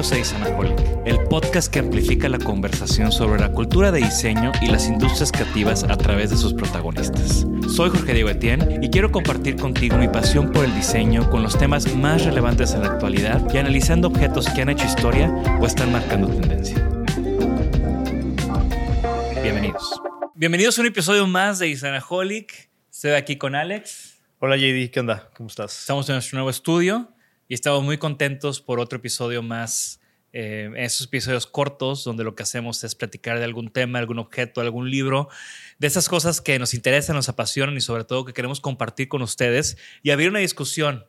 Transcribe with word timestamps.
Bienvenidos 0.00 0.32
a 0.32 0.34
Isanaholic, 0.34 0.78
el 1.04 1.24
podcast 1.24 1.70
que 1.70 1.78
amplifica 1.78 2.26
la 2.30 2.38
conversación 2.38 3.12
sobre 3.12 3.38
la 3.38 3.52
cultura 3.52 3.92
de 3.92 3.98
diseño 3.98 4.50
y 4.62 4.68
las 4.68 4.88
industrias 4.88 5.30
creativas 5.30 5.84
a 5.84 5.94
través 5.98 6.30
de 6.30 6.38
sus 6.38 6.54
protagonistas. 6.54 7.46
Soy 7.68 7.90
Jorge 7.90 8.14
Diego 8.14 8.30
Etienne 8.30 8.78
y 8.80 8.88
quiero 8.88 9.12
compartir 9.12 9.56
contigo 9.56 9.98
mi 9.98 10.08
pasión 10.08 10.52
por 10.52 10.64
el 10.64 10.74
diseño 10.74 11.28
con 11.28 11.42
los 11.42 11.58
temas 11.58 11.94
más 11.94 12.24
relevantes 12.24 12.72
en 12.72 12.80
la 12.80 12.92
actualidad 12.92 13.46
y 13.52 13.58
analizando 13.58 14.08
objetos 14.08 14.48
que 14.48 14.62
han 14.62 14.70
hecho 14.70 14.86
historia 14.86 15.28
o 15.60 15.66
están 15.66 15.92
marcando 15.92 16.28
tendencia. 16.28 16.78
Bienvenidos. 19.42 20.00
Bienvenidos 20.34 20.78
a 20.78 20.80
un 20.80 20.86
episodio 20.86 21.26
más 21.26 21.58
de 21.58 21.68
Isanaholic. 21.68 22.70
Estoy 22.90 23.10
aquí 23.10 23.36
con 23.36 23.54
Alex. 23.54 24.18
Hola 24.38 24.56
JD, 24.56 24.90
¿qué 24.90 25.00
onda? 25.00 25.28
¿Cómo 25.36 25.48
estás? 25.48 25.78
Estamos 25.78 26.08
en 26.08 26.14
nuestro 26.14 26.36
nuevo 26.38 26.48
estudio 26.48 27.12
y 27.50 27.54
estamos 27.54 27.82
muy 27.82 27.98
contentos 27.98 28.62
por 28.62 28.78
otro 28.78 28.96
episodio 28.96 29.42
más. 29.42 29.99
Eh, 30.32 30.70
esos 30.76 31.08
episodios 31.08 31.46
cortos 31.46 32.04
donde 32.04 32.22
lo 32.22 32.36
que 32.36 32.44
hacemos 32.44 32.84
es 32.84 32.94
platicar 32.94 33.38
de 33.38 33.44
algún 33.44 33.70
tema, 33.70 33.98
algún 33.98 34.20
objeto, 34.20 34.60
algún 34.60 34.90
libro, 34.90 35.28
de 35.78 35.86
esas 35.88 36.08
cosas 36.08 36.40
que 36.40 36.58
nos 36.58 36.72
interesan, 36.72 37.16
nos 37.16 37.28
apasionan 37.28 37.76
y 37.76 37.80
sobre 37.80 38.04
todo 38.04 38.24
que 38.24 38.32
queremos 38.32 38.60
compartir 38.60 39.08
con 39.08 39.22
ustedes 39.22 39.76
y 40.02 40.10
abrir 40.10 40.30
una 40.30 40.38
discusión 40.38 41.04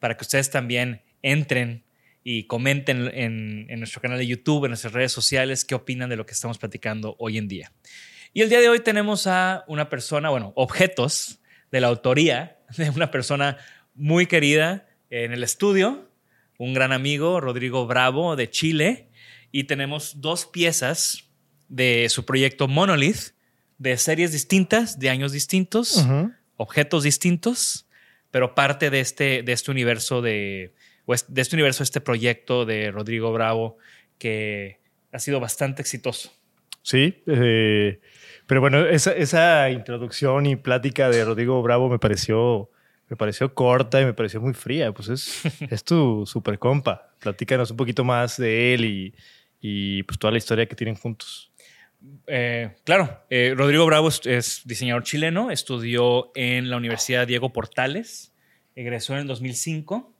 para 0.00 0.16
que 0.16 0.22
ustedes 0.22 0.50
también 0.50 1.02
entren 1.22 1.84
y 2.22 2.44
comenten 2.44 3.10
en, 3.14 3.66
en 3.70 3.78
nuestro 3.78 4.02
canal 4.02 4.18
de 4.18 4.26
YouTube, 4.26 4.66
en 4.66 4.72
nuestras 4.72 4.92
redes 4.92 5.12
sociales, 5.12 5.64
qué 5.64 5.74
opinan 5.74 6.10
de 6.10 6.16
lo 6.16 6.26
que 6.26 6.32
estamos 6.32 6.58
platicando 6.58 7.16
hoy 7.18 7.38
en 7.38 7.48
día. 7.48 7.72
Y 8.34 8.42
el 8.42 8.50
día 8.50 8.60
de 8.60 8.68
hoy 8.68 8.80
tenemos 8.80 9.26
a 9.26 9.64
una 9.66 9.88
persona, 9.88 10.28
bueno, 10.28 10.52
objetos 10.54 11.40
de 11.70 11.80
la 11.80 11.86
autoría 11.86 12.58
de 12.76 12.90
una 12.90 13.10
persona 13.10 13.56
muy 13.94 14.26
querida 14.26 14.86
en 15.10 15.32
el 15.32 15.42
estudio, 15.42 16.07
un 16.58 16.74
gran 16.74 16.92
amigo, 16.92 17.40
Rodrigo 17.40 17.86
Bravo, 17.86 18.36
de 18.36 18.50
Chile, 18.50 19.08
y 19.50 19.64
tenemos 19.64 20.20
dos 20.20 20.44
piezas 20.44 21.30
de 21.68 22.08
su 22.10 22.24
proyecto 22.24 22.68
Monolith, 22.68 23.34
de 23.78 23.96
series 23.96 24.32
distintas, 24.32 24.98
de 24.98 25.08
años 25.08 25.32
distintos, 25.32 26.06
objetos 26.56 27.04
distintos, 27.04 27.88
pero 28.30 28.54
parte 28.54 28.90
de 28.90 29.00
este, 29.00 29.42
de 29.42 29.52
este 29.52 29.70
universo 29.70 30.20
de, 30.20 30.74
de 31.28 31.40
este 31.40 31.56
universo, 31.56 31.82
este 31.82 32.00
proyecto 32.00 32.66
de 32.66 32.90
Rodrigo 32.90 33.32
Bravo, 33.32 33.78
que 34.18 34.80
ha 35.12 35.18
sido 35.20 35.40
bastante 35.40 35.80
exitoso. 35.80 36.32
Sí, 36.82 37.22
eh, 37.26 38.00
pero 38.46 38.60
bueno, 38.60 38.84
esa, 38.84 39.12
esa 39.12 39.70
introducción 39.70 40.46
y 40.46 40.56
plática 40.56 41.08
de 41.08 41.24
Rodrigo 41.24 41.62
Bravo 41.62 41.88
me 41.88 41.98
pareció 41.98 42.70
me 43.08 43.16
pareció 43.16 43.54
corta 43.54 44.00
y 44.00 44.04
me 44.04 44.14
pareció 44.14 44.40
muy 44.40 44.54
fría. 44.54 44.92
Pues 44.92 45.08
es, 45.08 45.42
es 45.70 45.84
tu 45.84 46.24
super 46.26 46.58
compa. 46.58 47.10
Platícanos 47.20 47.70
un 47.70 47.76
poquito 47.76 48.04
más 48.04 48.36
de 48.36 48.74
él 48.74 48.84
y, 48.84 49.14
y 49.60 50.02
pues 50.04 50.18
toda 50.18 50.32
la 50.32 50.38
historia 50.38 50.66
que 50.66 50.76
tienen 50.76 50.96
juntos. 50.96 51.50
Eh, 52.26 52.76
claro, 52.84 53.24
eh, 53.28 53.54
Rodrigo 53.56 53.84
Bravo 53.86 54.08
es, 54.08 54.62
diseñador 54.64 55.02
chileno, 55.02 55.50
estudió 55.50 56.30
en 56.34 56.70
la 56.70 56.76
Universidad 56.76 57.26
Diego 57.26 57.52
Portales, 57.52 58.32
egresó 58.76 59.14
en 59.14 59.20
el 59.20 59.26
2005 59.26 60.12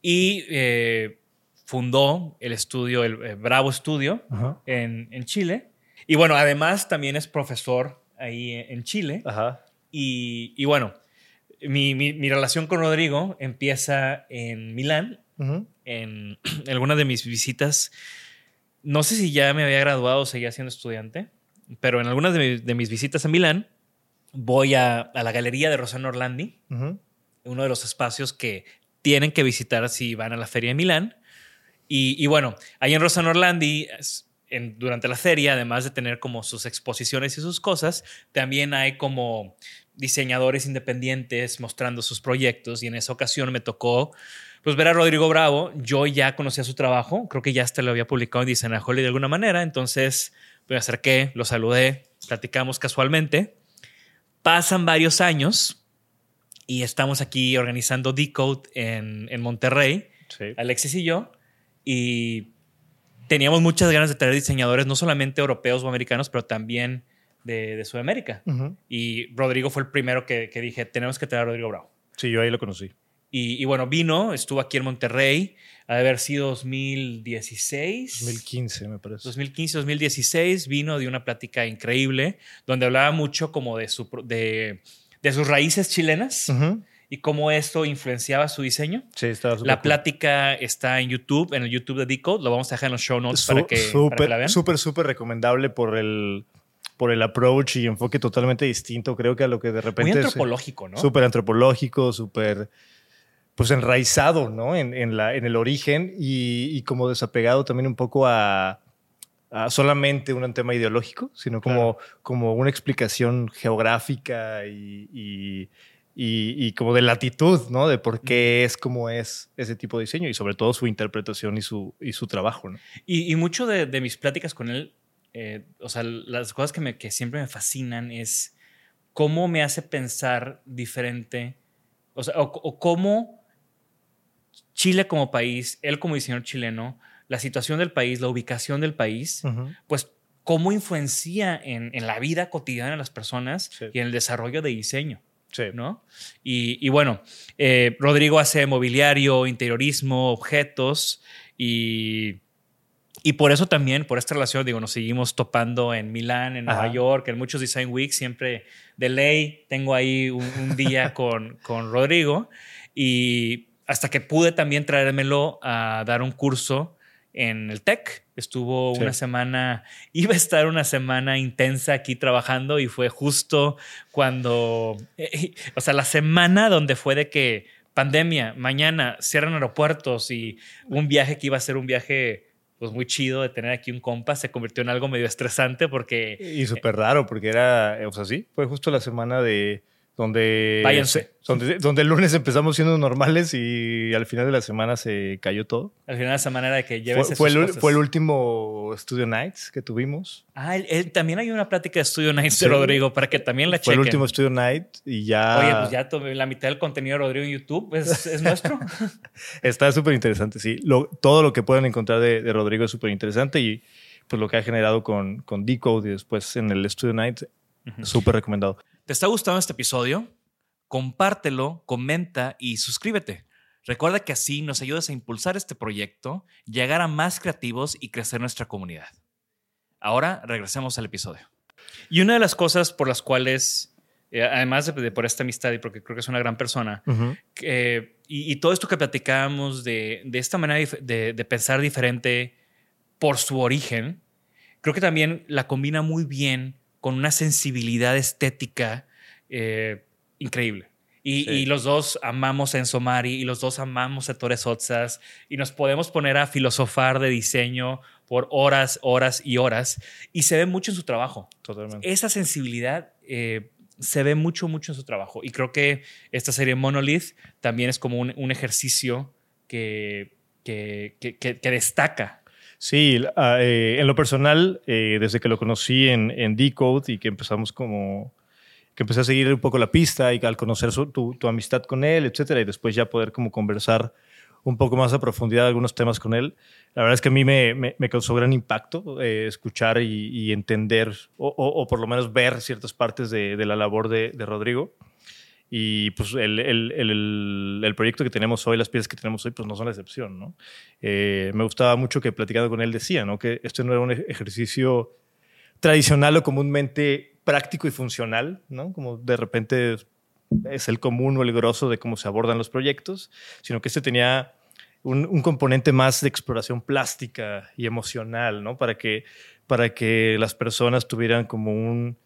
y 0.00 0.44
eh, 0.48 1.18
fundó 1.64 2.36
el 2.40 2.52
estudio, 2.52 3.02
el 3.04 3.36
Bravo 3.36 3.72
Studio 3.72 4.22
en, 4.66 5.08
en, 5.10 5.24
Chile. 5.24 5.70
Y 6.06 6.14
bueno, 6.14 6.36
además 6.36 6.88
también 6.88 7.16
es 7.16 7.26
profesor 7.26 8.00
ahí 8.18 8.52
en 8.52 8.84
Chile. 8.84 9.22
Ajá. 9.24 9.64
Y, 9.90 10.54
y 10.56 10.64
bueno, 10.64 10.94
mi, 11.68 11.94
mi, 11.94 12.28
relación 12.28 12.66
con 12.66 12.80
Rodrigo 12.80 13.36
empieza 13.40 14.26
en 14.28 14.74
Milán, 14.74 15.20
en, 15.84 16.38
algunas 16.68 16.96
de 16.96 17.04
mis 17.04 17.24
visitas. 17.24 17.90
No 18.82 19.02
sé 19.02 19.16
si 19.16 19.32
ya 19.32 19.52
me 19.54 19.64
había 19.64 19.80
graduado 19.80 20.22
o 20.22 20.26
seguía 20.26 20.52
siendo 20.52 20.68
estudiante, 20.68 21.28
pero 21.80 22.00
en 22.00 22.06
algunas 22.06 22.34
de, 22.34 22.74
mis 22.74 22.90
visitas 22.90 23.24
a 23.24 23.28
Milán 23.28 23.68
voy 24.32 24.74
a, 24.74 25.00
a, 25.00 25.22
la 25.22 25.32
galería 25.32 25.70
de 25.70 25.76
Rosano 25.76 26.08
Orlandi, 26.08 26.60
uno 27.44 27.62
de 27.62 27.68
los 27.68 27.84
espacios 27.84 28.32
que 28.32 28.64
tienen 29.02 29.32
que 29.32 29.42
visitar 29.42 29.88
si 29.88 30.14
van 30.14 30.32
a 30.32 30.36
la 30.36 30.46
feria 30.46 30.70
de 30.70 30.74
Milán. 30.74 31.16
Y, 31.88 32.22
y 32.22 32.26
bueno, 32.26 32.54
ahí 32.80 32.94
en 32.94 33.00
Rosano 33.00 33.30
Orlandi, 33.30 33.88
en, 34.48 34.78
durante 34.78 35.08
la 35.08 35.16
feria, 35.16 35.54
además 35.54 35.84
de 35.84 35.90
tener 35.90 36.20
como 36.20 36.42
sus 36.42 36.66
exposiciones 36.66 37.36
y 37.36 37.40
sus 37.40 37.60
cosas, 37.60 38.04
también 38.32 38.74
hay 38.74 38.96
como 38.96 39.56
diseñadores 39.94 40.66
independientes 40.66 41.60
mostrando 41.60 42.02
sus 42.02 42.20
proyectos 42.20 42.82
y 42.82 42.86
en 42.86 42.94
esa 42.94 43.12
ocasión 43.12 43.52
me 43.52 43.60
tocó 43.60 44.12
pues 44.62 44.76
ver 44.76 44.88
a 44.88 44.92
Rodrigo 44.92 45.28
Bravo. 45.28 45.72
Yo 45.76 46.06
ya 46.06 46.36
conocía 46.36 46.64
su 46.64 46.74
trabajo, 46.74 47.28
creo 47.28 47.42
que 47.42 47.52
ya 47.52 47.62
hasta 47.62 47.82
lo 47.82 47.90
había 47.90 48.06
publicado 48.06 48.42
en 48.42 48.48
Design 48.48 48.72
Holly 48.84 49.02
de 49.02 49.08
alguna 49.08 49.28
manera, 49.28 49.62
entonces 49.62 50.32
me 50.68 50.76
acerqué, 50.76 51.32
lo 51.34 51.44
saludé, 51.44 52.04
platicamos 52.26 52.78
casualmente. 52.78 53.56
Pasan 54.42 54.86
varios 54.86 55.20
años 55.20 55.84
y 56.66 56.82
estamos 56.82 57.20
aquí 57.20 57.56
organizando 57.56 58.12
Decode 58.12 58.70
en, 58.74 59.28
en 59.30 59.40
Monterrey, 59.40 60.08
Alexis 60.56 60.94
y 60.94 61.04
yo, 61.04 61.32
y 61.84 62.52
teníamos 63.28 63.60
muchas 63.60 63.90
ganas 63.92 64.08
de 64.08 64.14
traer 64.14 64.34
diseñadores, 64.34 64.86
no 64.86 64.96
solamente 64.96 65.40
europeos 65.40 65.82
o 65.84 65.88
americanos, 65.88 66.30
pero 66.30 66.44
también 66.44 67.04
de, 67.44 67.84
Sudamérica. 67.84 68.42
Y 68.88 69.34
Rodrigo 69.34 69.70
fue 69.70 69.82
el 69.82 69.88
primero 69.90 70.26
que, 70.26 70.48
dije, 70.60 70.84
tenemos 70.84 71.18
que 71.18 71.26
traer 71.26 71.42
a 71.42 71.44
Rodrigo 71.46 71.68
Bravo. 71.68 71.90
Sí, 72.16 72.30
yo 72.30 72.40
ahí 72.42 72.50
lo 72.50 72.58
conocí. 72.58 72.90
Y, 73.34 73.64
bueno, 73.64 73.86
vino, 73.86 74.34
estuvo 74.34 74.60
aquí 74.60 74.76
en 74.76 74.84
Monterrey, 74.84 75.56
ha 75.86 75.94
de 75.94 76.00
haber 76.00 76.18
sido 76.18 76.48
2016. 76.48 78.20
2015, 78.20 78.88
me 78.88 78.98
parece. 78.98 79.22
2015, 79.28 79.78
2016, 79.78 80.68
vino 80.68 80.98
de 80.98 81.08
una 81.08 81.24
plática 81.24 81.66
increíble, 81.66 82.38
donde 82.66 82.86
hablaba 82.86 83.10
mucho 83.12 83.52
como 83.52 83.78
de, 83.78 83.88
su, 83.88 84.08
de, 84.24 84.80
sus 85.32 85.46
raíces 85.48 85.90
chilenas. 85.90 86.52
y 87.08 87.18
cómo 87.18 87.50
esto 87.50 87.84
influenciaba 87.84 88.48
su 88.48 88.62
diseño. 88.62 89.02
Sí, 89.16 89.26
estaba 89.26 89.56
súper 89.56 89.66
La 89.66 89.76
cool. 89.76 89.82
plática 89.82 90.54
está 90.54 91.00
en 91.00 91.10
YouTube, 91.10 91.52
en 91.54 91.62
el 91.64 91.70
YouTube 91.70 91.98
de 91.98 92.06
Decode. 92.06 92.42
Lo 92.42 92.50
vamos 92.50 92.72
a 92.72 92.76
dejar 92.76 92.88
en 92.88 92.92
los 92.92 93.02
show 93.02 93.20
notes 93.20 93.44
para, 93.46 93.60
Su- 93.60 93.66
que, 93.66 93.76
para 94.10 94.16
que 94.16 94.28
la 94.28 94.36
vean. 94.38 94.48
Súper, 94.48 94.78
súper, 94.78 94.78
súper 94.78 95.06
recomendable 95.08 95.68
por 95.68 95.96
el, 95.98 96.44
por 97.02 97.10
el 97.10 97.20
approach 97.20 97.78
y 97.78 97.86
enfoque 97.86 98.20
totalmente 98.20 98.64
distinto, 98.64 99.16
creo 99.16 99.34
que 99.34 99.42
a 99.42 99.48
lo 99.48 99.58
que 99.58 99.72
de 99.72 99.80
repente... 99.80 100.12
Muy 100.12 100.20
es- 100.20 100.26
antropológico, 100.26 100.88
¿no? 100.88 100.96
Súper 100.98 101.24
antropológico, 101.24 102.12
súper 102.12 102.70
pues 103.56 103.72
enraizado, 103.72 104.50
¿no? 104.50 104.76
En, 104.76 104.94
en 104.94 105.16
la, 105.16 105.34
en 105.34 105.44
el 105.44 105.56
origen 105.56 106.14
y, 106.16 106.66
y 106.70 106.82
como 106.82 107.08
desapegado 107.08 107.64
también 107.64 107.88
un 107.88 107.96
poco 107.96 108.28
a, 108.28 108.82
a 109.50 109.68
solamente 109.68 110.32
un 110.32 110.54
tema 110.54 110.76
ideológico, 110.76 111.32
sino 111.34 111.60
como, 111.60 111.96
como 112.22 112.54
una 112.54 112.70
explicación 112.70 113.48
geográfica 113.48 114.64
y, 114.64 115.68
y, 116.14 116.72
como 116.74 116.94
de 116.94 117.02
latitud, 117.02 117.62
¿no? 117.70 117.88
De 117.88 117.98
por 117.98 118.20
qué 118.20 118.62
es 118.62 118.76
como 118.76 119.10
es 119.10 119.50
ese 119.56 119.74
tipo 119.74 119.98
de 119.98 120.04
diseño 120.04 120.28
y 120.28 120.34
sobre 120.34 120.54
todo 120.54 120.72
su 120.72 120.86
interpretación 120.86 121.58
y 121.58 121.62
su, 121.62 121.96
y 122.00 122.12
su 122.12 122.28
trabajo, 122.28 122.70
¿no? 122.70 122.78
Y, 123.06 123.32
y 123.32 123.34
mucho 123.34 123.66
de, 123.66 123.86
de 123.86 124.00
mis 124.00 124.16
pláticas 124.16 124.54
con 124.54 124.68
él, 124.70 124.94
eh, 125.34 125.64
o 125.80 125.88
sea, 125.88 126.02
las 126.02 126.52
cosas 126.54 126.72
que, 126.72 126.80
me, 126.80 126.98
que 126.98 127.10
siempre 127.10 127.40
me 127.40 127.46
fascinan 127.48 128.10
es 128.10 128.54
cómo 129.12 129.48
me 129.48 129.62
hace 129.62 129.82
pensar 129.82 130.62
diferente, 130.64 131.56
o 132.14 132.22
sea, 132.22 132.34
o, 132.38 132.44
o 132.44 132.78
cómo 132.78 133.42
Chile 134.74 135.06
como 135.06 135.30
país, 135.30 135.78
él 135.82 135.98
como 135.98 136.14
diseñador 136.14 136.44
chileno, 136.44 136.98
la 137.28 137.38
situación 137.38 137.78
del 137.78 137.92
país, 137.92 138.20
la 138.20 138.28
ubicación 138.28 138.80
del 138.80 138.94
país, 138.94 139.42
pues 139.86 140.08
cómo 140.44 140.72
influencia 140.72 141.60
en, 141.62 141.90
en 141.94 142.06
la 142.06 142.18
vida 142.18 142.50
cotidiana 142.50 142.90
de 142.92 142.96
las 142.96 143.10
personas 143.10 143.70
Sí. 143.72 143.86
y 143.92 143.98
en 144.00 144.06
el 144.06 144.12
desarrollo 144.12 144.60
de 144.60 144.70
diseño. 144.70 145.22
Sí. 145.52 145.64
¿no? 145.74 146.02
Y, 146.42 146.84
y 146.84 146.88
bueno, 146.88 147.22
eh, 147.58 147.96
Rodrigo 148.00 148.38
hace 148.38 148.66
mobiliario, 148.66 149.46
interiorismo, 149.46 150.32
objetos 150.32 151.22
y, 151.58 152.40
y 153.22 153.34
por 153.34 153.52
eso 153.52 153.66
también, 153.66 154.04
por 154.04 154.18
esta 154.18 154.34
relación, 154.34 154.64
digo, 154.66 154.80
nos 154.80 154.92
seguimos 154.92 155.34
topando 155.36 155.94
en 155.94 156.12
Milán, 156.12 156.56
en 156.56 156.64
Nueva. 156.66 156.88
York, 156.92 157.28
en 157.28 157.38
muchos 157.38 157.60
Design 157.60 157.88
Weeks, 157.90 158.16
siempre 158.16 158.64
de 158.96 159.08
ley 159.08 159.64
tengo 159.68 159.94
ahí 159.94 160.30
un, 160.30 160.44
un 160.60 160.76
día 160.76 161.14
con, 161.14 161.58
con 161.62 161.92
Rodrigo 161.92 162.48
y 162.94 163.68
hasta 163.86 164.08
que 164.10 164.20
pude 164.20 164.52
también 164.52 164.86
traérmelo 164.86 165.58
a 165.62 166.04
dar 166.06 166.22
un 166.22 166.32
curso 166.32 166.96
en 167.34 167.70
el 167.70 167.80
TEC. 167.82 168.24
Estuvo 168.36 168.94
Sí. 168.94 169.02
una 169.02 169.12
semana, 169.12 169.84
iba 170.12 170.32
a 170.32 170.36
estar 170.36 170.66
una 170.66 170.84
semana 170.84 171.38
intensa 171.38 171.92
aquí 171.92 172.16
trabajando 172.16 172.78
y 172.78 172.86
fue 172.88 173.08
justo 173.08 173.76
cuando, 174.10 174.96
eh, 175.18 175.54
o 175.74 175.80
sea, 175.80 175.92
la 175.94 176.04
semana 176.04 176.68
donde 176.68 176.96
fue 176.96 177.14
de 177.14 177.28
que 177.28 177.66
pandemia, 177.94 178.54
mañana 178.56 179.16
cierran 179.20 179.52
aeropuertos 179.54 180.30
y 180.30 180.58
un 180.86 181.08
viaje 181.08 181.36
que 181.36 181.48
iba 181.48 181.56
a 181.58 181.60
ser 181.60 181.76
un 181.76 181.86
viaje 181.86 182.51
pues 182.82 182.90
muy 182.90 183.06
chido 183.06 183.42
de 183.42 183.48
tener 183.48 183.70
aquí 183.70 183.92
un 183.92 184.00
compa 184.00 184.34
se 184.34 184.50
convirtió 184.50 184.82
en 184.82 184.88
algo 184.88 185.06
medio 185.06 185.24
estresante 185.24 185.86
porque 185.86 186.36
Y 186.40 186.66
súper 186.66 186.96
raro, 186.96 187.26
porque 187.26 187.48
era, 187.48 187.96
o 188.08 188.10
sea, 188.10 188.24
sí, 188.24 188.48
fue 188.56 188.66
justo 188.66 188.90
la 188.90 189.00
semana 189.00 189.40
de 189.40 189.84
donde, 190.16 190.82
Váyanse. 190.84 191.30
donde, 191.48 191.78
donde 191.78 192.02
el 192.02 192.08
lunes 192.08 192.34
empezamos 192.34 192.76
siendo 192.76 192.98
normales 192.98 193.54
y 193.54 194.12
al 194.14 194.26
final 194.26 194.44
de 194.46 194.52
la 194.52 194.60
semana 194.60 194.96
se 194.96 195.38
cayó 195.40 195.66
todo. 195.66 195.94
al 196.06 196.16
final 196.16 196.30
de 196.30 196.36
esa 196.36 196.50
manera 196.50 196.76
de 196.76 196.84
que 196.84 196.96
Fue, 196.98 197.02
llévese 197.02 197.34
fue 197.36 197.50
sus 197.50 197.56
el, 197.60 197.66
cosas. 197.66 197.80
fue 197.80 197.92
el 197.92 197.96
último 197.98 198.92
Studio 198.98 199.26
Nights 199.26 199.70
que 199.72 199.80
tuvimos. 199.80 200.44
Ah, 200.54 200.76
él- 200.76 200.86
él- 200.90 201.10
también 201.12 201.38
hay 201.38 201.50
una 201.50 201.68
plática 201.70 201.98
de 201.98 202.04
Studio 202.04 202.32
Nights 202.34 202.56
Sí. 202.58 202.66
de 202.66 202.70
Rodrigo 202.72 203.12
para 203.14 203.28
que 203.30 203.38
también 203.38 203.70
la 203.70 203.78
Fue 203.78 203.84
chequen. 203.94 204.00
el 204.00 204.06
último 204.06 204.28
Studio 204.28 204.50
Night 204.50 204.84
y 205.06 205.24
ya, 205.24 205.58
Oye, 205.58 205.74
pues 205.80 205.90
ya 205.90 206.08
tomé 206.10 206.34
la 206.34 206.44
mitad 206.46 206.68
del 206.68 206.78
contenido 206.78 207.14
de 207.14 207.24
Rodrigo 207.24 207.44
en 207.46 207.52
YouTube 207.52 207.94
es, 207.94 208.26
es 208.26 208.42
nuestro. 208.42 208.78
está 209.62 209.90
súper 209.92 210.12
interesante, 210.14 210.58
sí. 210.58 210.76
Lo- 210.84 211.06
todo 211.20 211.42
lo 211.42 211.52
que 211.54 211.62
pueden 211.62 211.86
encontrar 211.86 212.20
de, 212.20 212.42
de 212.42 212.52
Rodrigo 212.52 212.84
es 212.84 212.90
súper 212.90 213.10
interesante 213.10 213.60
y 213.60 213.82
pues 214.28 214.38
lo 214.38 214.48
que 214.48 214.56
ha 214.58 214.62
generado 214.62 215.02
con, 215.02 215.38
con 215.42 215.64
Decode 215.66 216.08
y 216.08 216.12
después 216.12 216.54
en 216.56 216.70
el 216.70 216.88
Studio 216.88 217.14
Night, 217.14 217.42
súper 218.02 218.34
recomendado. 218.36 218.78
¿Te 219.04 219.12
está 219.12 219.26
gustando 219.26 219.58
este 219.58 219.72
episodio? 219.72 220.32
Compártelo, 220.86 221.82
comenta 221.86 222.54
y 222.60 222.76
suscríbete. 222.76 223.44
Recuerda 223.84 224.20
que 224.20 224.32
así 224.32 224.62
nos 224.62 224.80
ayudas 224.80 225.08
a 225.08 225.12
impulsar 225.12 225.56
este 225.56 225.74
proyecto, 225.74 226.46
llegar 226.66 227.00
a 227.00 227.08
más 227.08 227.40
creativos 227.40 227.96
y 227.98 228.10
crecer 228.10 228.40
nuestra 228.40 228.66
comunidad. 228.66 229.08
Ahora 229.98 230.40
regresemos 230.46 230.98
al 230.98 231.06
episodio. 231.06 231.50
Y 232.10 232.20
una 232.20 232.34
de 232.34 232.38
las 232.38 232.54
cosas 232.54 232.92
por 232.92 233.08
las 233.08 233.22
cuales, 233.22 233.92
eh, 234.30 234.44
además 234.44 234.86
de, 234.86 234.92
de 234.92 235.10
por 235.10 235.26
esta 235.26 235.42
amistad 235.42 235.72
y 235.72 235.78
porque 235.78 236.00
creo 236.00 236.14
que 236.14 236.20
es 236.20 236.28
una 236.28 236.38
gran 236.38 236.56
persona, 236.56 237.02
y, 237.60 238.52
y 238.52 238.56
todo 238.56 238.72
esto 238.72 238.86
que 238.86 238.96
platicábamos 238.96 239.82
de, 239.82 240.22
de 240.24 240.38
esta 240.38 240.58
manera 240.58 240.88
de, 241.00 241.32
de 241.32 241.44
pensar 241.44 241.80
diferente 241.80 242.56
por 243.18 243.36
su 243.38 243.58
origen, 243.58 244.22
creo 244.80 244.94
que 244.94 245.00
también 245.00 245.44
la 245.48 245.66
combina 245.66 246.02
muy 246.02 246.24
bien 246.24 246.76
con 247.02 247.14
una 247.16 247.30
sensibilidad 247.30 248.16
estética 248.16 249.06
eh, 249.50 250.04
increíble. 250.38 250.88
Y, 251.24 251.44
Sí. 251.44 251.50
y 251.50 251.66
los 251.66 251.84
dos 251.84 252.18
amamos 252.22 252.74
a 252.74 252.78
Enzo 252.78 252.98
Mari 252.98 253.34
y 253.34 253.44
los 253.44 253.60
dos 253.60 253.78
amamos 253.78 254.28
a 254.30 254.38
Torres 254.38 254.66
Otzas 254.66 255.20
y 255.48 255.56
nos 255.56 255.70
podemos 255.70 256.10
poner 256.10 256.36
a 256.38 256.46
filosofar 256.46 257.18
de 257.20 257.28
diseño 257.28 258.00
por 258.26 258.48
horas, 258.50 258.98
horas 259.02 259.40
y 259.44 259.58
horas 259.58 260.00
y 260.32 260.42
se 260.44 260.56
ve 260.56 260.66
mucho 260.66 260.90
en 260.90 260.96
su 260.96 261.02
trabajo 261.04 261.48
Totalmente. 261.60 262.10
esa 262.10 262.28
sensibilidad 262.28 263.12
eh, 263.28 263.70
se 264.00 264.22
ve 264.24 264.34
mucho, 264.34 264.66
mucho 264.66 264.90
en 264.92 264.96
su 264.96 265.04
trabajo. 265.04 265.40
Y 265.44 265.50
creo 265.50 265.70
que 265.70 266.02
esta 266.32 266.50
serie 266.50 266.74
Monolith 266.74 267.36
también 267.60 267.88
es 267.90 268.00
como 268.00 268.18
un, 268.18 268.32
un 268.36 268.50
ejercicio 268.50 269.32
que, 269.68 270.34
que, 270.64 271.16
que- 271.20 271.36
que- 271.36 271.60
que 271.60 271.70
destaca. 271.70 272.41
Sí, 272.84 273.22
ah, 273.36 273.58
eh, 273.60 274.00
en 274.00 274.08
lo 274.08 274.16
personal, 274.16 274.80
eh, 274.88 275.18
desde 275.20 275.38
que 275.38 275.48
lo 275.48 275.56
conocí 275.56 276.08
en, 276.08 276.32
en 276.32 276.56
Decode 276.56 277.12
y 277.12 277.18
que 277.18 277.28
empezamos 277.28 277.72
como 277.72 278.34
que 278.96 279.04
empecé 279.04 279.20
a 279.20 279.24
seguir 279.24 279.54
un 279.54 279.60
poco 279.60 279.78
la 279.78 279.92
pista 279.92 280.34
y 280.34 280.40
al 280.44 280.56
conocer 280.56 280.90
su- 280.92 281.06
tu, 281.12 281.34
tu 281.34 281.46
amistad 281.48 281.84
con 281.84 282.02
él, 282.04 282.26
etcétera, 282.26 282.60
y 282.60 282.64
después 282.64 282.96
ya 282.96 283.10
poder 283.10 283.30
como 283.32 283.52
conversar 283.52 284.12
un 284.64 284.76
poco 284.78 284.96
más 284.96 285.12
a 285.12 285.20
profundidad 285.20 285.68
algunos 285.68 285.94
temas 285.94 286.18
con 286.20 286.34
él. 286.34 286.56
La 286.94 287.02
verdad 287.02 287.14
es 287.14 287.20
que 287.20 287.28
a 287.28 287.32
mí 287.32 287.44
me, 287.44 287.74
me- 287.74 287.96
me 287.98 288.08
causó 288.08 288.34
gran 288.34 288.52
impacto 288.52 289.20
eh, 289.22 289.46
escuchar 289.46 290.02
y, 290.02 290.28
y 290.30 290.52
entender, 290.52 291.12
o, 291.36 291.48
o- 291.48 291.82
o 291.82 291.86
por 291.86 292.00
lo 292.00 292.08
menos 292.08 292.32
ver 292.32 292.60
ciertas 292.62 292.92
partes 292.94 293.30
de, 293.30 293.56
de 293.56 293.66
la 293.66 293.76
labor 293.76 294.08
de, 294.08 294.30
de 294.32 294.44
Rodrigo. 294.46 294.92
Y 295.74 296.10
pues 296.10 296.34
el, 296.34 296.58
el- 296.58 296.92
el- 296.92 297.80
el 297.82 297.94
proyecto 297.94 298.24
que 298.24 298.28
tenemos 298.30 298.66
hoy, 298.66 298.76
las 298.76 298.90
piezas 298.90 299.08
que 299.08 299.16
tenemos 299.16 299.42
hoy, 299.46 299.52
pues 299.52 299.66
no 299.66 299.74
son 299.74 299.86
la 299.86 299.92
excepción, 299.92 300.38
¿no? 300.38 300.54
Eh, 301.00 301.50
me 301.54 301.64
gustaba 301.64 301.96
mucho 301.96 302.20
que 302.20 302.30
platicando 302.30 302.68
con 302.68 302.82
él 302.82 302.92
decía, 302.92 303.24
¿no? 303.24 303.38
Que 303.38 303.58
este 303.64 303.82
no 303.82 303.92
era 303.92 304.00
un 304.02 304.10
ej- 304.10 304.26
ejercicio 304.28 305.16
tradicional 305.80 306.36
o 306.36 306.42
comúnmente 306.42 307.38
práctico 307.44 307.88
y 307.88 307.90
funcional, 307.90 308.60
¿no? 308.68 308.92
Como 308.92 309.16
de 309.16 309.36
repente 309.38 309.96
es 310.70 310.88
el 310.88 311.00
común 311.00 311.38
o 311.38 311.42
el 311.42 311.52
grosso 311.54 311.88
de 311.88 311.96
cómo 311.98 312.18
se 312.18 312.28
abordan 312.28 312.58
los 312.58 312.68
proyectos, 312.68 313.30
sino 313.62 313.80
que 313.80 313.88
este 313.88 314.02
tenía 314.02 314.52
un, 315.02 315.24
un 315.24 315.40
componente 315.40 315.90
más 315.92 316.20
de 316.20 316.28
exploración 316.28 316.82
plástica 316.82 317.70
y 317.78 317.86
emocional, 317.86 318.62
¿no? 318.62 318.76
Para 318.76 318.98
que, 318.98 319.24
para 319.66 319.94
que 319.94 320.36
las 320.38 320.54
personas 320.54 321.08
tuvieran 321.08 321.46
como 321.46 321.72
un, 321.72 322.18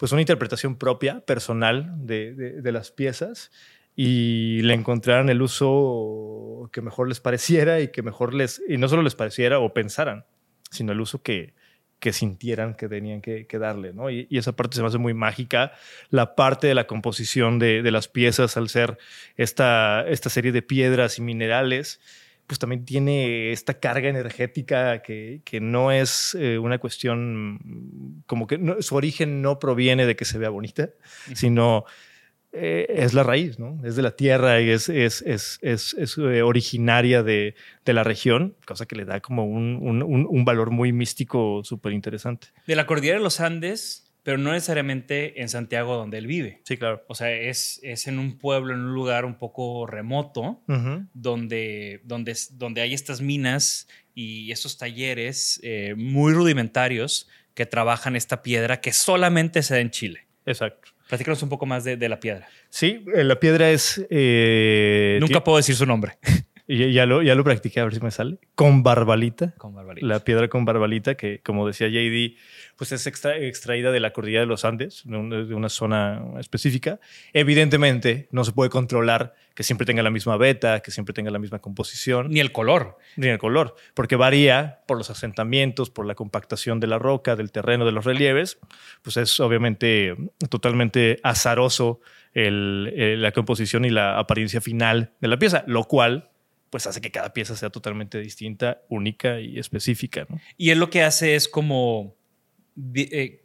pues 0.00 0.12
una 0.12 0.22
interpretación 0.22 0.76
propia, 0.76 1.20
personal 1.20 1.92
de, 1.98 2.32
de- 2.34 2.72
las 2.72 2.90
piezas 2.90 3.50
y 3.94 4.62
le 4.62 4.72
encontraran 4.72 5.28
el 5.28 5.42
uso 5.42 6.70
que 6.72 6.80
mejor 6.80 7.06
les 7.06 7.20
pareciera 7.20 7.80
y 7.80 7.88
que 7.88 8.00
mejor 8.02 8.32
les, 8.32 8.62
y 8.66 8.78
no 8.78 8.88
solo 8.88 9.02
les 9.02 9.14
pareciera 9.14 9.58
o 9.58 9.74
pensaran, 9.74 10.24
sino 10.70 10.92
el 10.92 11.02
uso 11.02 11.22
que, 11.22 11.52
que 11.98 12.14
sintieran 12.14 12.76
que 12.76 12.88
tenían 12.88 13.20
que, 13.20 13.46
que 13.46 13.58
darle, 13.58 13.92
¿no? 13.92 14.08
Y, 14.08 14.26
y 14.30 14.38
esa 14.38 14.56
parte 14.56 14.76
se 14.76 14.80
me 14.80 14.88
hace 14.88 14.96
muy 14.96 15.12
mágica, 15.12 15.72
la 16.08 16.34
parte 16.34 16.66
de 16.66 16.74
la 16.74 16.86
composición 16.86 17.58
de, 17.58 17.82
de 17.82 17.90
las 17.90 18.08
piezas 18.08 18.56
al 18.56 18.70
ser 18.70 18.96
esta, 19.36 20.06
esta 20.08 20.30
serie 20.30 20.52
de 20.52 20.62
piedras 20.62 21.18
y 21.18 21.20
minerales, 21.20 22.00
pues 22.50 22.58
también 22.58 22.84
tiene 22.84 23.52
esta 23.52 23.74
carga 23.78 24.08
energética 24.08 25.02
que, 25.02 25.40
que 25.44 25.60
no 25.60 25.92
es 25.92 26.34
eh, 26.36 26.58
una 26.58 26.78
cuestión, 26.78 28.22
como 28.26 28.48
que 28.48 28.58
no- 28.58 28.82
su 28.82 28.96
origen 28.96 29.40
no 29.40 29.60
proviene 29.60 30.04
de 30.04 30.16
que 30.16 30.24
se 30.24 30.36
vea 30.36 30.48
bonita, 30.48 30.90
sino 31.32 31.84
eh, 32.52 32.86
es 32.88 33.14
la 33.14 33.22
raíz, 33.22 33.60
¿no? 33.60 33.78
Es 33.84 33.94
de 33.94 34.02
la 34.02 34.16
tierra 34.16 34.60
y 34.60 34.70
es, 34.70 34.88
es, 34.88 35.22
es, 35.22 35.60
es, 35.62 35.94
eh, 36.18 36.42
originaria 36.42 37.22
de, 37.22 37.54
de 37.84 37.92
la 37.92 38.02
región, 38.02 38.56
cosa 38.66 38.84
que 38.86 38.96
le 38.96 39.04
da 39.04 39.20
como 39.20 39.44
un, 39.46 39.78
un- 39.80 40.26
un 40.28 40.44
valor 40.44 40.72
muy 40.72 40.92
místico 40.92 41.60
súper 41.62 41.92
interesante. 41.92 42.48
De 42.66 42.74
la 42.74 42.84
cordillera 42.86 43.18
de 43.18 43.22
los 43.22 43.38
Andes, 43.40 44.09
pero 44.22 44.38
no 44.38 44.52
necesariamente 44.52 45.40
en 45.40 45.48
Santiago 45.48 45.96
donde 45.96 46.18
él 46.18 46.26
vive. 46.26 46.60
Sí, 46.64 46.76
claro. 46.76 47.04
O 47.08 47.14
sea, 47.14 47.32
es, 47.32 47.80
es 47.82 48.06
en 48.06 48.18
un 48.18 48.36
pueblo, 48.38 48.74
en 48.74 48.80
un 48.80 48.94
lugar 48.94 49.24
un 49.24 49.36
poco 49.38 49.86
remoto, 49.86 50.60
donde, 51.14 52.00
donde, 52.04 52.36
donde 52.52 52.80
hay 52.80 52.94
estas 52.94 53.20
minas 53.20 53.88
y 54.14 54.52
estos 54.52 54.78
talleres 54.78 55.60
eh, 55.62 55.94
muy 55.96 56.32
rudimentarios 56.32 57.28
que 57.54 57.66
trabajan 57.66 58.16
esta 58.16 58.42
piedra 58.42 58.80
que 58.80 58.92
solamente 58.92 59.62
se 59.62 59.74
da 59.74 59.80
en 59.80 59.90
Chile. 59.90 60.26
Exacto. 60.46 60.90
Platícanos 61.08 61.42
un 61.42 61.48
poco 61.48 61.66
más 61.66 61.84
de, 61.84 61.96
de 61.96 62.08
la 62.08 62.20
piedra. 62.20 62.48
Sí, 62.68 63.04
eh, 63.14 63.24
la 63.24 63.40
piedra 63.40 63.70
es... 63.70 64.04
eh, 64.10 65.18
Nunca 65.20 65.42
puedo 65.42 65.56
decir 65.56 65.74
su 65.74 65.84
nombre. 65.86 66.18
ya, 66.68 67.04
lo, 67.04 67.20
ya 67.22 67.34
lo 67.34 67.42
practiqué, 67.42 67.80
a 67.80 67.84
ver 67.84 67.94
si 67.94 68.00
me 68.00 68.12
sale. 68.12 68.38
Con 68.54 68.82
barbalita. 68.84 69.54
Con 69.58 69.74
barbarita. 69.74 70.06
La 70.06 70.20
piedra 70.20 70.48
con 70.48 70.64
barbalita, 70.64 71.16
que 71.16 71.40
como 71.40 71.66
decía 71.66 71.88
JD, 71.88 72.36
pues 72.80 72.92
es 72.92 73.06
extra- 73.06 73.36
extraída 73.36 73.92
de 73.92 74.00
la 74.00 74.14
cordillera 74.14 74.40
de 74.40 74.46
los 74.46 74.64
Andes, 74.64 75.02
de, 75.04 75.14
un- 75.18 75.28
de 75.28 75.54
una 75.54 75.68
zona 75.68 76.22
específica. 76.40 76.98
Evidentemente, 77.34 78.26
no 78.30 78.42
se 78.42 78.52
puede 78.52 78.70
controlar 78.70 79.34
que 79.54 79.62
siempre 79.64 79.84
tenga 79.84 80.02
la 80.02 80.08
misma 80.10 80.38
beta, 80.38 80.80
que 80.80 80.90
siempre 80.90 81.12
tenga 81.12 81.30
la 81.30 81.38
misma 81.38 81.58
composición, 81.58 82.30
Ni 82.30 82.40
el 82.40 82.52
color. 82.52 82.96
ni 83.16 83.26
el 83.26 83.36
color, 83.38 83.74
porque 83.92 84.16
varía 84.16 84.80
por 84.86 84.96
los 84.96 85.10
asentamientos, 85.10 85.90
por 85.90 86.06
la 86.06 86.14
compactación 86.14 86.80
de 86.80 86.86
la 86.86 86.98
roca, 86.98 87.36
del 87.36 87.52
terreno, 87.52 87.84
de 87.84 87.92
los 87.92 88.06
relieves. 88.06 88.58
Pues 89.02 89.18
es 89.18 89.40
obviamente 89.40 90.14
totalmente 90.48 91.18
azaroso 91.22 92.00
el- 92.32 92.94
el- 92.96 93.20
la 93.20 93.32
composición 93.32 93.84
y 93.84 93.90
la 93.90 94.18
apariencia 94.18 94.60
final 94.62 95.12
de 95.20 95.28
la 95.28 95.38
pieza, 95.38 95.64
lo 95.66 95.84
cual 95.84 96.28
pues 96.70 96.86
hace 96.86 97.00
que 97.00 97.10
cada 97.10 97.32
pieza 97.34 97.56
sea 97.56 97.68
totalmente 97.70 98.20
distinta, 98.20 98.80
única 98.88 99.40
y 99.40 99.58
específica. 99.58 100.24
¿no? 100.30 100.40
Y 100.56 100.70
él 100.70 100.78
lo 100.78 100.88
que 100.88 101.02
hace 101.02 101.34
es 101.34 101.48
como. 101.48 102.14
Eh, 102.94 103.42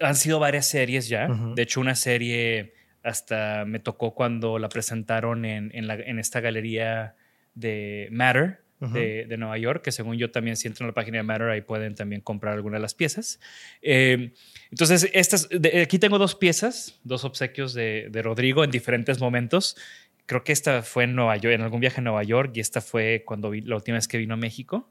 han 0.00 0.14
sido 0.16 0.38
varias 0.38 0.66
series 0.66 1.08
ya. 1.08 1.28
Ujú. 1.30 1.54
De 1.54 1.62
hecho, 1.62 1.80
una 1.80 1.94
serie 1.94 2.74
hasta 3.02 3.64
me 3.66 3.78
tocó 3.80 4.14
cuando 4.14 4.58
la 4.58 4.68
presentaron 4.68 5.44
en, 5.44 5.70
en 5.74 5.86
la- 5.86 5.94
en 5.96 6.18
esta 6.18 6.40
galería 6.40 7.16
de 7.54 8.08
Matter 8.10 8.60
Ujú. 8.80 8.94
de, 8.94 9.26
de 9.26 9.36
Nueva 9.36 9.56
York, 9.58 9.82
que 9.84 9.92
según 9.92 10.16
yo 10.16 10.30
también, 10.30 10.56
si 10.56 10.66
entran 10.68 10.86
a 10.86 10.88
la 10.88 10.94
página 10.94 11.18
de 11.18 11.22
Matter, 11.22 11.48
ahí 11.50 11.60
pueden 11.60 11.94
también 11.94 12.20
comprar 12.22 12.54
alguna 12.54 12.76
de 12.78 12.82
las 12.82 12.94
piezas. 12.94 13.40
Eh, 13.82 14.32
entonces, 14.70 15.08
estas, 15.12 15.48
de- 15.50 15.82
aquí 15.82 15.98
tengo 15.98 16.18
dos 16.18 16.34
piezas, 16.34 16.98
dos 17.04 17.24
obsequios 17.24 17.74
de, 17.74 18.08
de 18.10 18.22
Rodrigo 18.22 18.64
en 18.64 18.70
diferentes 18.70 19.20
momentos. 19.20 19.76
Creo 20.26 20.42
que 20.42 20.52
esta 20.52 20.82
fue 20.82 21.04
en 21.04 21.14
Nueva 21.14 21.36
York, 21.36 21.54
en 21.54 21.60
algún 21.60 21.80
viaje 21.80 22.00
a 22.00 22.02
Nueva 22.02 22.22
York, 22.24 22.52
y 22.54 22.60
esta 22.60 22.80
fue 22.80 23.22
cuando 23.26 23.50
vi- 23.50 23.60
la 23.60 23.76
última 23.76 23.96
vez 23.98 24.08
que 24.08 24.16
vino 24.18 24.34
a 24.34 24.38
México. 24.38 24.90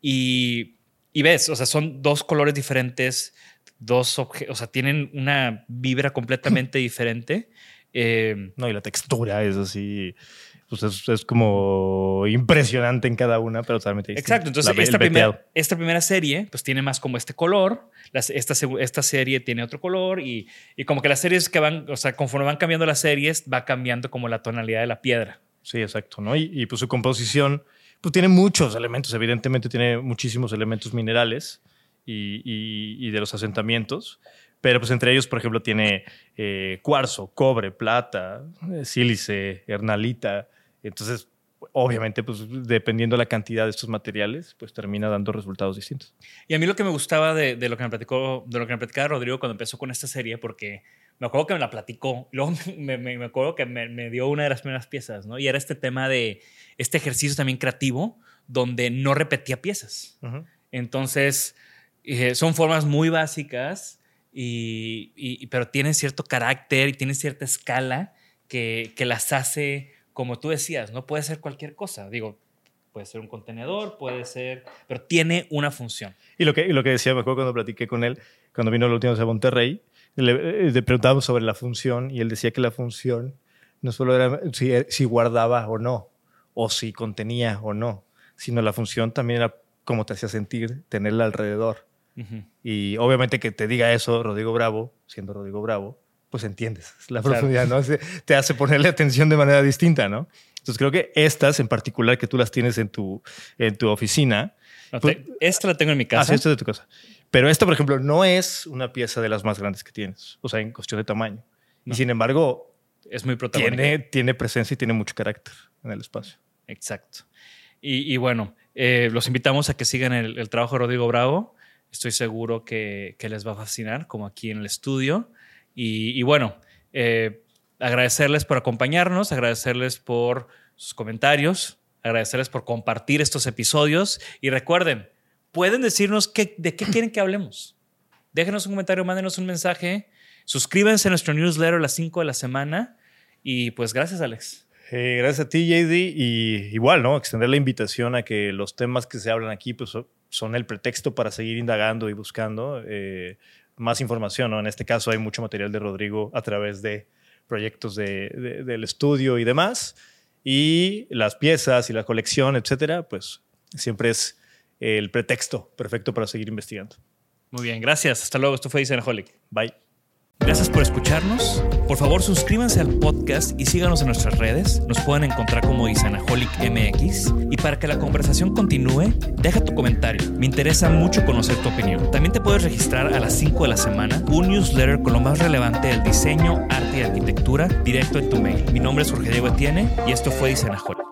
Y, 0.00 0.76
y 1.12 1.22
ves, 1.22 1.48
o 1.48 1.56
sea, 1.56 1.66
son 1.66 2.02
dos 2.02 2.24
colores 2.24 2.54
diferentes, 2.54 3.34
dos 3.78 4.18
objetos, 4.18 4.54
o 4.54 4.58
sea, 4.58 4.66
tienen 4.66 5.10
una 5.14 5.64
vibra 5.68 6.10
completamente 6.10 6.78
diferente. 6.78 7.50
Eh, 7.94 8.52
No, 8.56 8.68
y 8.68 8.72
la 8.72 8.80
textura 8.80 9.44
es 9.44 9.54
así, 9.56 10.14
pues 10.68 10.82
es, 10.82 11.06
es 11.10 11.24
como 11.26 12.24
impresionante 12.26 13.06
en 13.06 13.16
cada 13.16 13.38
una, 13.38 13.62
pero 13.62 13.78
totalmente. 13.78 14.12
Exacto, 14.12 14.48
entonces 14.48 14.74
La- 14.74 14.82
esta, 14.82 14.98
primera, 14.98 15.46
esta 15.54 15.76
primera 15.76 16.00
serie 16.00 16.48
pues 16.50 16.62
tiene 16.62 16.80
más 16.80 17.00
como 17.00 17.18
este 17.18 17.34
color, 17.34 17.90
las- 18.12 18.30
esta, 18.30 18.54
esta 18.80 19.02
serie 19.02 19.40
tiene 19.40 19.62
otro 19.62 19.78
color 19.80 20.20
y, 20.20 20.48
y 20.76 20.84
como 20.86 21.02
que 21.02 21.10
las 21.10 21.20
series 21.20 21.50
que 21.50 21.58
van, 21.60 21.84
o 21.90 21.96
sea, 21.96 22.14
conforme 22.14 22.46
van 22.46 22.56
cambiando 22.56 22.86
las 22.86 23.00
series, 23.00 23.44
va 23.52 23.66
cambiando 23.66 24.10
como 24.10 24.28
la 24.28 24.42
tonalidad 24.42 24.80
de 24.80 24.86
la 24.86 25.02
piedra. 25.02 25.42
Sí, 25.60 25.82
exacto, 25.82 26.22
¿no? 26.22 26.34
Y, 26.34 26.50
y, 26.52 26.64
pues 26.66 26.80
su 26.80 26.88
composición, 26.88 27.62
pues 28.02 28.12
tiene 28.12 28.28
muchos 28.28 28.74
elementos, 28.74 29.14
evidentemente 29.14 29.68
tiene 29.68 29.96
muchísimos 29.98 30.52
elementos 30.52 30.92
minerales 30.92 31.62
y, 32.04 33.10
de 33.10 33.20
los 33.20 33.32
asentamientos, 33.32 34.20
pero 34.60 34.80
pues 34.80 34.90
entre 34.90 35.12
ellos, 35.12 35.28
por 35.28 35.38
ejemplo, 35.38 35.62
tiene 35.62 36.04
eh, 36.36 36.80
cuarzo, 36.82 37.28
cobre, 37.28 37.70
plata, 37.70 38.44
eh, 38.72 38.84
sílice, 38.84 39.62
hernalita, 39.68 40.48
entonces, 40.82 41.28
obviamente, 41.70 42.24
pues 42.24 42.44
dependiendo 42.66 43.16
la 43.16 43.26
cantidad 43.26 43.64
de 43.64 43.70
estos 43.70 43.88
materiales, 43.88 44.56
pues 44.58 44.72
termina 44.72 45.08
dando 45.08 45.30
resultados 45.30 45.76
distintos. 45.76 46.12
Y 46.48 46.54
a 46.54 46.58
mí 46.58 46.66
lo 46.66 46.74
que 46.74 46.82
me 46.82 46.90
gustaba 46.90 47.34
de, 47.34 47.54
de 47.54 47.68
lo 47.68 47.76
que 47.76 47.84
me 47.84 47.90
platicó, 47.90 48.44
de 48.48 48.58
lo 48.58 48.66
que 48.66 48.72
me 48.72 48.78
platicaba 48.78 49.08
Rodrigo 49.08 49.38
cuando 49.38 49.52
empezó 49.52 49.78
con 49.78 49.92
esta 49.92 50.08
serie, 50.08 50.38
porque 50.38 50.82
me 51.22 51.28
acuerdo 51.28 51.46
que 51.46 51.54
me 51.54 51.60
la 51.60 51.70
platicó, 51.70 52.28
luego 52.32 52.52
me, 52.76 52.98
me- 52.98 53.16
me 53.16 53.24
acuerdo 53.26 53.54
que 53.54 53.64
me, 53.64 53.88
me 53.88 54.10
dio 54.10 54.26
una 54.28 54.42
de 54.42 54.48
las 54.48 54.62
primeras 54.62 54.88
piezas, 54.88 55.24
¿no? 55.24 55.38
Y 55.38 55.46
era 55.46 55.56
este 55.56 55.74
tema 55.76 56.08
de 56.08 56.40
este 56.78 56.98
ejercicio 56.98 57.36
también 57.36 57.58
creativo, 57.58 58.18
donde 58.48 58.90
no 58.90 59.14
repetía 59.14 59.62
piezas. 59.62 60.18
Entonces, 60.72 61.54
eh, 62.04 62.34
son 62.34 62.54
formas 62.54 62.84
muy 62.84 63.08
básicas, 63.08 64.00
y, 64.32 65.12
y- 65.14 65.46
pero 65.48 65.68
tienen 65.68 65.94
cierto 65.94 66.24
carácter 66.24 66.88
y 66.88 66.92
tienen 66.94 67.14
cierta 67.14 67.44
escala 67.44 68.14
que, 68.48 68.92
que 68.96 69.04
las 69.04 69.32
hace, 69.32 69.92
como 70.12 70.38
tú 70.40 70.48
decías, 70.48 70.90
no 70.92 71.06
puede 71.06 71.22
ser 71.22 71.38
cualquier 71.40 71.74
cosa. 71.74 72.08
Digo, 72.10 72.38
puede 72.92 73.06
ser 73.06 73.20
un 73.20 73.28
contenedor, 73.28 73.96
puede 73.98 74.24
ser, 74.24 74.64
pero 74.88 75.02
tiene 75.02 75.46
una 75.50 75.70
función. 75.70 76.14
Y 76.38 76.44
lo 76.46 76.52
que, 76.54 76.66
y 76.66 76.72
lo 76.72 76.82
que 76.82 76.90
decía, 76.90 77.14
me 77.14 77.20
acuerdo 77.20 77.36
cuando 77.36 77.54
platiqué 77.54 77.86
con 77.86 78.04
él, 78.04 78.18
cuando 78.54 78.70
vino 78.70 78.88
la 78.88 78.94
última 78.94 79.12
vez 79.12 79.20
a 79.20 79.24
Monterrey, 79.26 79.82
le, 80.16 80.32
eh, 80.66 80.70
le 80.70 80.82
preguntábamos 80.82 81.24
sobre 81.24 81.44
la 81.44 81.54
función 81.54 82.10
y 82.10 82.20
él 82.20 82.28
decía 82.28 82.50
que 82.50 82.60
la 82.60 82.70
función 82.70 83.34
no 83.80 83.92
solo 83.92 84.14
era 84.14 84.40
si, 84.52 84.72
si 84.88 85.04
guardaba 85.04 85.66
o 85.68 85.78
no, 85.78 86.08
o 86.54 86.68
si 86.70 86.92
contenía 86.92 87.58
o 87.62 87.74
no, 87.74 88.04
sino 88.36 88.62
la 88.62 88.72
función 88.72 89.12
también 89.12 89.38
era 89.38 89.56
cómo 89.84 90.06
te 90.06 90.12
hacía 90.12 90.28
sentir 90.28 90.82
tenerla 90.88 91.24
alrededor. 91.24 91.86
Ujú. 92.16 92.44
Y 92.62 92.96
obviamente 92.98 93.40
que 93.40 93.50
te 93.52 93.66
diga 93.66 93.92
eso 93.92 94.22
Rodrigo 94.22 94.52
Bravo, 94.52 94.92
siendo 95.06 95.32
Rodrigo 95.32 95.62
Bravo, 95.62 95.98
pues 96.30 96.44
entiendes 96.44 96.94
la 97.08 97.20
Claro. 97.22 97.34
profundidad, 97.40 97.66
¿no? 97.66 97.80
Te 98.24 98.34
hace 98.34 98.54
ponerle 98.54 98.88
atención 98.88 99.28
de 99.28 99.36
manera 99.36 99.62
distinta, 99.62 100.08
¿no? 100.08 100.28
Entonces 100.58 100.78
creo 100.78 100.90
que 100.92 101.10
estas 101.16 101.58
en 101.58 101.66
particular 101.68 102.18
que 102.18 102.26
tú 102.28 102.38
las 102.38 102.50
tienes 102.50 102.78
en 102.78 102.88
tu, 102.88 103.22
en 103.58 103.76
tu 103.76 103.88
oficina, 103.88 104.54
No, 104.92 105.00
Pues- 105.00 105.16
te- 105.16 105.26
esta 105.40 105.68
la 105.68 105.74
tengo 105.76 105.92
en 105.92 105.98
mi 105.98 106.04
Ah, 106.04 106.08
casa. 106.08 106.24
sí, 106.26 106.34
esto 106.34 106.50
es 106.50 106.56
de 106.56 106.58
tu 106.58 106.66
casa. 106.66 106.86
Pero 107.32 107.48
esta, 107.48 107.64
por 107.64 107.72
ejemplo, 107.74 107.98
no 107.98 108.24
es 108.24 108.66
una 108.66 108.92
pieza 108.92 109.20
de 109.20 109.28
las 109.28 109.42
más 109.42 109.58
grandes 109.58 109.82
que 109.82 109.90
tienes, 109.90 110.38
o 110.42 110.48
sea, 110.48 110.60
en 110.60 110.70
cuestión 110.70 111.00
de 111.00 111.04
tamaño. 111.04 111.42
No. 111.84 111.94
Y 111.94 111.96
sin 111.96 112.10
embargo, 112.10 112.76
es 113.10 113.24
muy 113.24 113.36
protagónica. 113.36 113.82
tiene, 113.82 113.98
tiene 113.98 114.34
presencia 114.34 114.74
y 114.74 114.76
tiene 114.76 114.92
mucho 114.92 115.14
carácter 115.14 115.54
en 115.82 115.92
el 115.92 116.00
espacio. 116.00 116.38
Exacto. 116.68 117.20
Y, 117.80 118.12
y 118.12 118.18
bueno, 118.18 118.54
eh, 118.74 119.08
los 119.10 119.26
invitamos 119.26 119.70
a 119.70 119.76
que 119.76 119.84
sigan 119.84 120.12
el, 120.12 120.38
el 120.38 120.48
trabajo 120.50 120.76
de 120.76 120.80
Rodrigo 120.80 121.08
Bravo. 121.08 121.56
Estoy 121.90 122.12
seguro 122.12 122.64
que, 122.64 123.16
que 123.18 123.28
les 123.28 123.46
va 123.46 123.52
a 123.52 123.56
fascinar, 123.56 124.06
como 124.06 124.26
aquí 124.26 124.50
en 124.50 124.58
el 124.58 124.66
estudio. 124.66 125.30
Y, 125.74 126.10
y 126.10 126.22
bueno, 126.22 126.56
eh, 126.92 127.42
agradecerles 127.78 128.44
por 128.44 128.58
acompañarnos, 128.58 129.32
agradecerles 129.32 129.98
por 129.98 130.48
sus 130.76 130.94
comentarios, 130.94 131.78
agradecerles 132.02 132.50
por 132.50 132.64
compartir 132.64 133.22
estos 133.22 133.46
episodios. 133.46 134.20
Y 134.40 134.50
recuerden, 134.50 135.08
pueden 135.52 135.82
decirnos 135.82 136.28
qué, 136.28 136.54
de 136.58 136.74
qué 136.74 136.84
quieren 136.86 137.10
que 137.10 137.20
hablemos. 137.20 137.76
Déjenos 138.32 138.66
un 138.66 138.72
comentario, 138.72 139.04
mándenos 139.04 139.38
un 139.38 139.46
mensaje. 139.46 140.08
Suscríbanse 140.44 141.08
a 141.08 141.10
nuestro 141.10 141.34
newsletter 141.34 141.74
a 141.74 141.78
las 141.80 141.94
5 141.94 142.20
de 142.20 142.26
la 142.26 142.34
semana. 142.34 142.96
Y 143.42 143.70
pues 143.72 143.92
gracias, 143.92 144.20
Alex. 144.20 144.66
Eh, 144.90 145.16
gracias 145.18 145.46
a 145.46 145.48
ti, 145.48 145.66
JD. 145.68 145.92
Y 146.16 146.54
igual, 146.72 147.02
¿no? 147.02 147.16
Extender 147.16 147.48
la 147.48 147.56
invitación 147.56 148.14
a 148.14 148.22
que 148.22 148.52
los 148.52 148.74
temas 148.76 149.06
que 149.06 149.18
se 149.18 149.30
hablan 149.30 149.50
aquí 149.50 149.74
pues, 149.74 149.90
so- 149.90 150.08
son 150.30 150.54
el 150.54 150.64
pretexto 150.66 151.14
para 151.14 151.30
seguir 151.30 151.58
indagando 151.58 152.08
y 152.08 152.14
buscando 152.14 152.82
eh, 152.86 153.38
más 153.76 154.00
información, 154.00 154.50
¿no? 154.50 154.60
En 154.60 154.66
este 154.66 154.84
caso 154.84 155.10
hay 155.10 155.18
mucho 155.18 155.42
material 155.42 155.70
de 155.72 155.78
Rodrigo 155.78 156.30
a 156.34 156.42
través 156.42 156.80
de 156.82 157.06
proyectos 157.46 157.94
de- 157.94 158.30
de- 158.30 158.64
del 158.64 158.84
estudio 158.84 159.38
y 159.38 159.44
demás. 159.44 159.94
Y 160.44 161.06
las 161.10 161.36
piezas 161.36 161.88
y 161.90 161.92
la 161.92 162.04
colección, 162.04 162.56
etcétera, 162.56 163.08
pues 163.08 163.42
siempre 163.76 164.10
es 164.10 164.38
el 164.82 165.10
pretexto 165.10 165.70
perfecto 165.76 166.12
para 166.12 166.26
seguir 166.26 166.48
investigando. 166.48 166.96
Muy 167.50 167.62
bien, 167.64 167.80
gracias. 167.80 168.22
Hasta 168.22 168.38
luego. 168.38 168.54
Esto 168.54 168.68
fue 168.68 168.82
Isenaholic. 168.82 169.28
Bye. 169.50 169.72
Gracias 170.40 170.68
por 170.68 170.82
escucharnos. 170.82 171.62
Por 171.86 171.96
favor, 171.96 172.20
suscríbanse 172.20 172.80
al 172.80 172.98
podcast 172.98 173.58
y 173.60 173.66
síganos 173.66 174.00
en 174.00 174.08
nuestras 174.08 174.38
redes. 174.38 174.80
Nos 174.88 174.98
pueden 175.02 175.30
encontrar 175.30 175.64
como 175.64 175.88
Isanaholic 175.88 176.50
MX. 176.58 177.32
Y 177.48 177.56
para 177.58 177.78
que 177.78 177.86
la 177.86 178.00
conversación 178.00 178.52
continúe, 178.52 179.12
deja 179.36 179.62
tu 179.62 179.72
comentario. 179.72 180.28
Me 180.32 180.46
interesa 180.46 180.90
mucho 180.90 181.24
conocer 181.24 181.54
tu 181.58 181.68
opinión. 181.68 182.10
También 182.10 182.32
te 182.32 182.40
puedes 182.40 182.64
registrar 182.64 183.14
a 183.14 183.20
las 183.20 183.34
5 183.38 183.62
de 183.62 183.68
la 183.68 183.76
semana 183.76 184.20
un 184.32 184.48
newsletter 184.48 185.00
con 185.00 185.12
lo 185.12 185.20
más 185.20 185.38
relevante 185.38 185.88
del 185.88 186.02
diseño, 186.02 186.66
arte 186.70 186.98
y 186.98 187.02
arquitectura 187.02 187.68
directo 187.68 188.18
en 188.18 188.28
tu 188.28 188.40
mail. 188.40 188.64
Mi 188.72 188.80
nombre 188.80 189.04
es 189.04 189.12
Jorge 189.12 189.30
Diego 189.30 189.46
Etienne 189.46 189.88
y 190.08 190.12
esto 190.12 190.32
fue 190.32 190.50
Isanaholic. 190.50 191.11